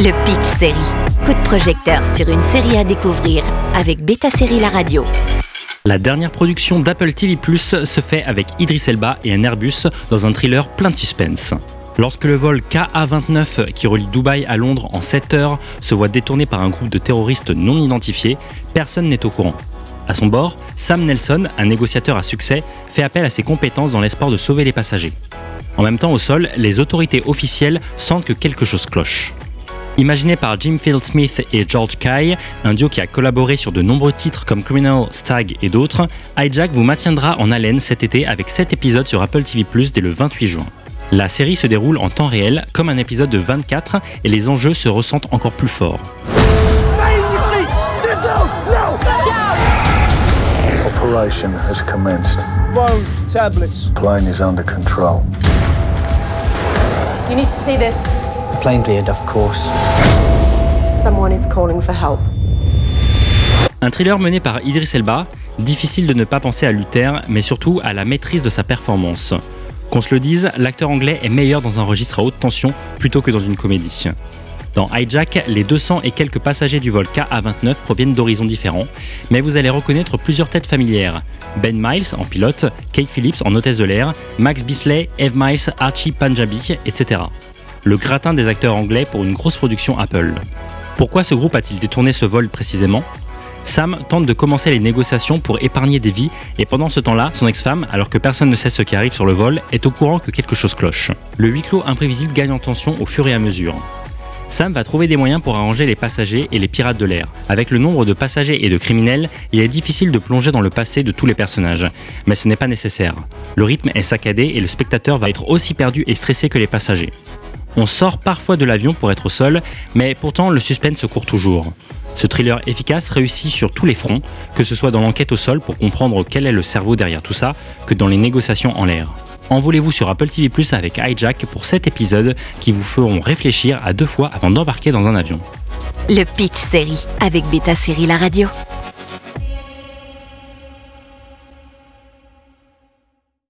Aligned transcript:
Le 0.00 0.12
Pitch 0.24 0.58
Série. 0.60 0.74
Coup 1.26 1.32
de 1.32 1.44
projecteur 1.44 2.00
sur 2.14 2.28
une 2.28 2.44
série 2.44 2.76
à 2.76 2.84
découvrir 2.84 3.42
avec 3.74 4.04
Beta 4.04 4.30
Série 4.30 4.60
La 4.60 4.68
Radio. 4.68 5.04
La 5.84 5.98
dernière 5.98 6.30
production 6.30 6.78
d'Apple 6.78 7.12
TV 7.12 7.34
Plus 7.34 7.74
se 7.84 8.00
fait 8.00 8.22
avec 8.22 8.46
Idris 8.60 8.80
Elba 8.86 9.18
et 9.24 9.34
un 9.34 9.42
Airbus 9.42 9.88
dans 10.08 10.24
un 10.24 10.30
thriller 10.30 10.68
plein 10.68 10.90
de 10.90 10.94
suspense. 10.94 11.52
Lorsque 11.98 12.26
le 12.26 12.36
vol 12.36 12.62
KA-29 12.62 13.72
qui 13.72 13.88
relie 13.88 14.06
Dubaï 14.06 14.44
à 14.46 14.56
Londres 14.56 14.88
en 14.92 15.00
7 15.00 15.34
heures 15.34 15.58
se 15.80 15.96
voit 15.96 16.06
détourné 16.06 16.46
par 16.46 16.62
un 16.62 16.68
groupe 16.68 16.90
de 16.90 16.98
terroristes 16.98 17.50
non 17.50 17.80
identifiés, 17.80 18.38
personne 18.74 19.08
n'est 19.08 19.26
au 19.26 19.30
courant. 19.30 19.54
À 20.06 20.14
son 20.14 20.28
bord, 20.28 20.56
Sam 20.76 21.06
Nelson, 21.06 21.48
un 21.58 21.66
négociateur 21.66 22.16
à 22.16 22.22
succès, 22.22 22.62
fait 22.88 23.02
appel 23.02 23.24
à 23.24 23.30
ses 23.30 23.42
compétences 23.42 23.90
dans 23.90 24.00
l'espoir 24.00 24.30
de 24.30 24.36
sauver 24.36 24.62
les 24.62 24.72
passagers. 24.72 25.12
En 25.76 25.82
même 25.82 25.98
temps, 25.98 26.12
au 26.12 26.18
sol, 26.18 26.50
les 26.56 26.78
autorités 26.78 27.24
officielles 27.26 27.80
sentent 27.96 28.24
que 28.24 28.32
quelque 28.32 28.64
chose 28.64 28.86
cloche. 28.86 29.34
Imaginé 29.98 30.36
par 30.36 30.60
Jim 30.60 30.76
Field 30.80 31.02
Smith 31.02 31.44
et 31.52 31.64
George 31.68 31.96
Kay, 31.98 32.38
un 32.62 32.72
duo 32.72 32.88
qui 32.88 33.00
a 33.00 33.08
collaboré 33.08 33.56
sur 33.56 33.72
de 33.72 33.82
nombreux 33.82 34.12
titres 34.12 34.44
comme 34.44 34.62
Criminal, 34.62 35.06
Stag 35.10 35.56
et 35.60 35.68
d'autres, 35.68 36.06
Hijack 36.38 36.70
vous 36.70 36.84
maintiendra 36.84 37.36
en 37.40 37.50
haleine 37.50 37.80
cet 37.80 38.04
été 38.04 38.24
avec 38.24 38.48
7 38.48 38.72
épisodes 38.72 39.08
sur 39.08 39.20
Apple 39.22 39.42
TV 39.42 39.64
Plus 39.64 39.90
dès 39.90 40.00
le 40.00 40.10
28 40.10 40.46
juin. 40.46 40.66
La 41.10 41.28
série 41.28 41.56
se 41.56 41.66
déroule 41.66 41.98
en 41.98 42.10
temps 42.10 42.28
réel 42.28 42.64
comme 42.72 42.90
un 42.90 42.96
épisode 42.96 43.28
de 43.28 43.38
24 43.38 43.96
et 44.22 44.28
les 44.28 44.48
enjeux 44.48 44.72
se 44.72 44.88
ressentent 44.88 45.26
encore 45.32 45.50
plus 45.50 45.66
forts. 45.66 45.98
Operation 50.86 51.50
has 51.68 51.82
commenced. 51.82 52.44
Phones, 52.72 53.24
tablets. 53.26 53.90
Plane 53.96 54.26
is 54.28 54.40
under 54.40 54.62
control. 54.62 55.24
You 57.28 57.34
need 57.34 57.46
to 57.46 57.50
see 57.50 57.76
this. 57.76 58.06
Plane 58.60 58.82
did, 58.82 59.08
of 59.08 59.24
course. 59.24 59.70
Someone 60.94 61.32
is 61.32 61.46
calling 61.46 61.80
for 61.80 61.94
help. 61.94 62.18
Un 63.80 63.90
thriller 63.90 64.18
mené 64.18 64.40
par 64.40 64.60
Idris 64.64 64.90
Elba, 64.94 65.26
difficile 65.60 66.08
de 66.08 66.14
ne 66.14 66.24
pas 66.24 66.40
penser 66.40 66.66
à 66.66 66.72
Luther, 66.72 67.22
mais 67.28 67.42
surtout 67.42 67.80
à 67.84 67.92
la 67.92 68.04
maîtrise 68.04 68.42
de 68.42 68.50
sa 68.50 68.64
performance. 68.64 69.34
Qu'on 69.90 70.00
se 70.00 70.12
le 70.12 70.18
dise, 70.18 70.50
l'acteur 70.58 70.90
anglais 70.90 71.20
est 71.22 71.28
meilleur 71.28 71.62
dans 71.62 71.78
un 71.78 71.84
registre 71.84 72.18
à 72.18 72.22
haute 72.22 72.38
tension 72.40 72.74
plutôt 72.98 73.22
que 73.22 73.30
dans 73.30 73.38
une 73.38 73.54
comédie. 73.54 74.08
Dans 74.74 74.88
Hijack, 74.92 75.44
les 75.46 75.62
200 75.62 76.00
et 76.02 76.10
quelques 76.10 76.40
passagers 76.40 76.80
du 76.80 76.90
vol 76.90 77.06
KA-29 77.06 77.74
proviennent 77.84 78.12
d'horizons 78.12 78.44
différents, 78.44 78.86
mais 79.30 79.40
vous 79.40 79.56
allez 79.56 79.70
reconnaître 79.70 80.16
plusieurs 80.16 80.48
têtes 80.48 80.66
familières. 80.66 81.22
Ben 81.62 81.76
Miles 81.76 82.14
en 82.18 82.24
pilote, 82.24 82.66
Kate 82.92 83.06
Phillips 83.06 83.42
en 83.44 83.54
hôtesse 83.54 83.78
de 83.78 83.84
l'air, 83.84 84.12
Max 84.38 84.64
Bisley, 84.64 85.08
Eve 85.18 85.36
Miles, 85.36 85.72
Archie 85.78 86.12
Panjabi, 86.12 86.76
etc. 86.84 87.20
Le 87.84 87.96
gratin 87.96 88.34
des 88.34 88.48
acteurs 88.48 88.74
anglais 88.74 89.06
pour 89.10 89.24
une 89.24 89.32
grosse 89.32 89.56
production 89.56 89.98
Apple. 89.98 90.34
Pourquoi 90.96 91.22
ce 91.22 91.34
groupe 91.34 91.54
a-t-il 91.54 91.78
détourné 91.78 92.12
ce 92.12 92.26
vol 92.26 92.48
précisément? 92.48 93.02
Sam 93.64 93.98
tente 94.08 94.26
de 94.26 94.32
commencer 94.32 94.70
les 94.70 94.80
négociations 94.80 95.40
pour 95.40 95.62
épargner 95.62 96.00
des 96.00 96.10
vies 96.10 96.30
et 96.58 96.66
pendant 96.66 96.88
ce 96.88 97.00
temps-là, 97.00 97.30
son 97.34 97.46
ex-femme, 97.46 97.86
alors 97.92 98.08
que 98.08 98.18
personne 98.18 98.48
ne 98.48 98.56
sait 98.56 98.70
ce 98.70 98.82
qui 98.82 98.96
arrive 98.96 99.12
sur 99.12 99.26
le 99.26 99.32
vol, 99.32 99.60
est 99.72 99.86
au 99.86 99.90
courant 99.90 100.18
que 100.18 100.30
quelque 100.30 100.54
chose 100.54 100.74
cloche. 100.74 101.12
Le 101.36 101.48
huis 101.48 101.62
clos 101.62 101.82
imprévisible 101.86 102.32
gagne 102.32 102.50
en 102.50 102.58
tension 102.58 102.94
au 103.00 103.06
fur 103.06 103.28
et 103.28 103.34
à 103.34 103.38
mesure. 103.38 103.76
Sam 104.48 104.72
va 104.72 104.82
trouver 104.82 105.06
des 105.06 105.18
moyens 105.18 105.42
pour 105.42 105.56
arranger 105.56 105.84
les 105.84 105.94
passagers 105.94 106.48
et 106.50 106.58
les 106.58 106.68
pirates 106.68 106.96
de 106.96 107.04
l'air. 107.04 107.28
Avec 107.50 107.70
le 107.70 107.78
nombre 107.78 108.06
de 108.06 108.14
passagers 108.14 108.64
et 108.64 108.70
de 108.70 108.78
criminels, 108.78 109.28
il 109.52 109.60
est 109.60 109.68
difficile 109.68 110.10
de 110.10 110.18
plonger 110.18 110.50
dans 110.50 110.62
le 110.62 110.70
passé 110.70 111.02
de 111.02 111.12
tous 111.12 111.26
les 111.26 111.34
personnages, 111.34 111.86
mais 112.26 112.34
ce 112.34 112.48
n'est 112.48 112.56
pas 112.56 112.66
nécessaire. 112.66 113.14
Le 113.56 113.64
rythme 113.64 113.90
est 113.94 114.02
saccadé 114.02 114.52
et 114.54 114.60
le 114.60 114.66
spectateur 114.66 115.18
va 115.18 115.28
être 115.28 115.48
aussi 115.50 115.74
perdu 115.74 116.02
et 116.06 116.14
stressé 116.14 116.48
que 116.48 116.56
les 116.56 116.66
passagers. 116.66 117.12
On 117.76 117.86
sort 117.86 118.18
parfois 118.18 118.56
de 118.56 118.64
l'avion 118.64 118.92
pour 118.92 119.12
être 119.12 119.28
seul, 119.28 119.62
mais 119.94 120.14
pourtant 120.14 120.50
le 120.50 120.60
suspense 120.60 120.98
se 120.98 121.06
court 121.06 121.26
toujours. 121.26 121.72
Ce 122.16 122.26
thriller 122.26 122.60
efficace 122.66 123.10
réussit 123.10 123.52
sur 123.52 123.70
tous 123.70 123.86
les 123.86 123.94
fronts, 123.94 124.20
que 124.56 124.64
ce 124.64 124.74
soit 124.74 124.90
dans 124.90 125.00
l'enquête 125.00 125.30
au 125.30 125.36
sol 125.36 125.60
pour 125.60 125.78
comprendre 125.78 126.24
quel 126.28 126.46
est 126.46 126.52
le 126.52 126.64
cerveau 126.64 126.96
derrière 126.96 127.22
tout 127.22 127.32
ça, 127.32 127.54
que 127.86 127.94
dans 127.94 128.08
les 128.08 128.16
négociations 128.16 128.76
en 128.76 128.86
l'air. 128.86 129.08
Envolez-vous 129.50 129.92
sur 129.92 130.08
Apple 130.08 130.28
TV 130.28 130.48
Plus 130.48 130.72
avec 130.72 130.98
Hijack 130.98 131.46
pour 131.46 131.64
7 131.64 131.86
épisodes 131.86 132.34
qui 132.60 132.72
vous 132.72 132.82
feront 132.82 133.20
réfléchir 133.20 133.80
à 133.84 133.92
deux 133.92 134.06
fois 134.06 134.30
avant 134.34 134.50
d'embarquer 134.50 134.90
dans 134.90 135.08
un 135.08 135.14
avion? 135.14 135.38
Le 136.08 136.24
Pitch 136.24 136.56
Série 136.56 137.06
avec 137.20 137.44
Beta 137.46 137.74
Série 137.74 138.06
La 138.06 138.16
Radio. 138.16 138.48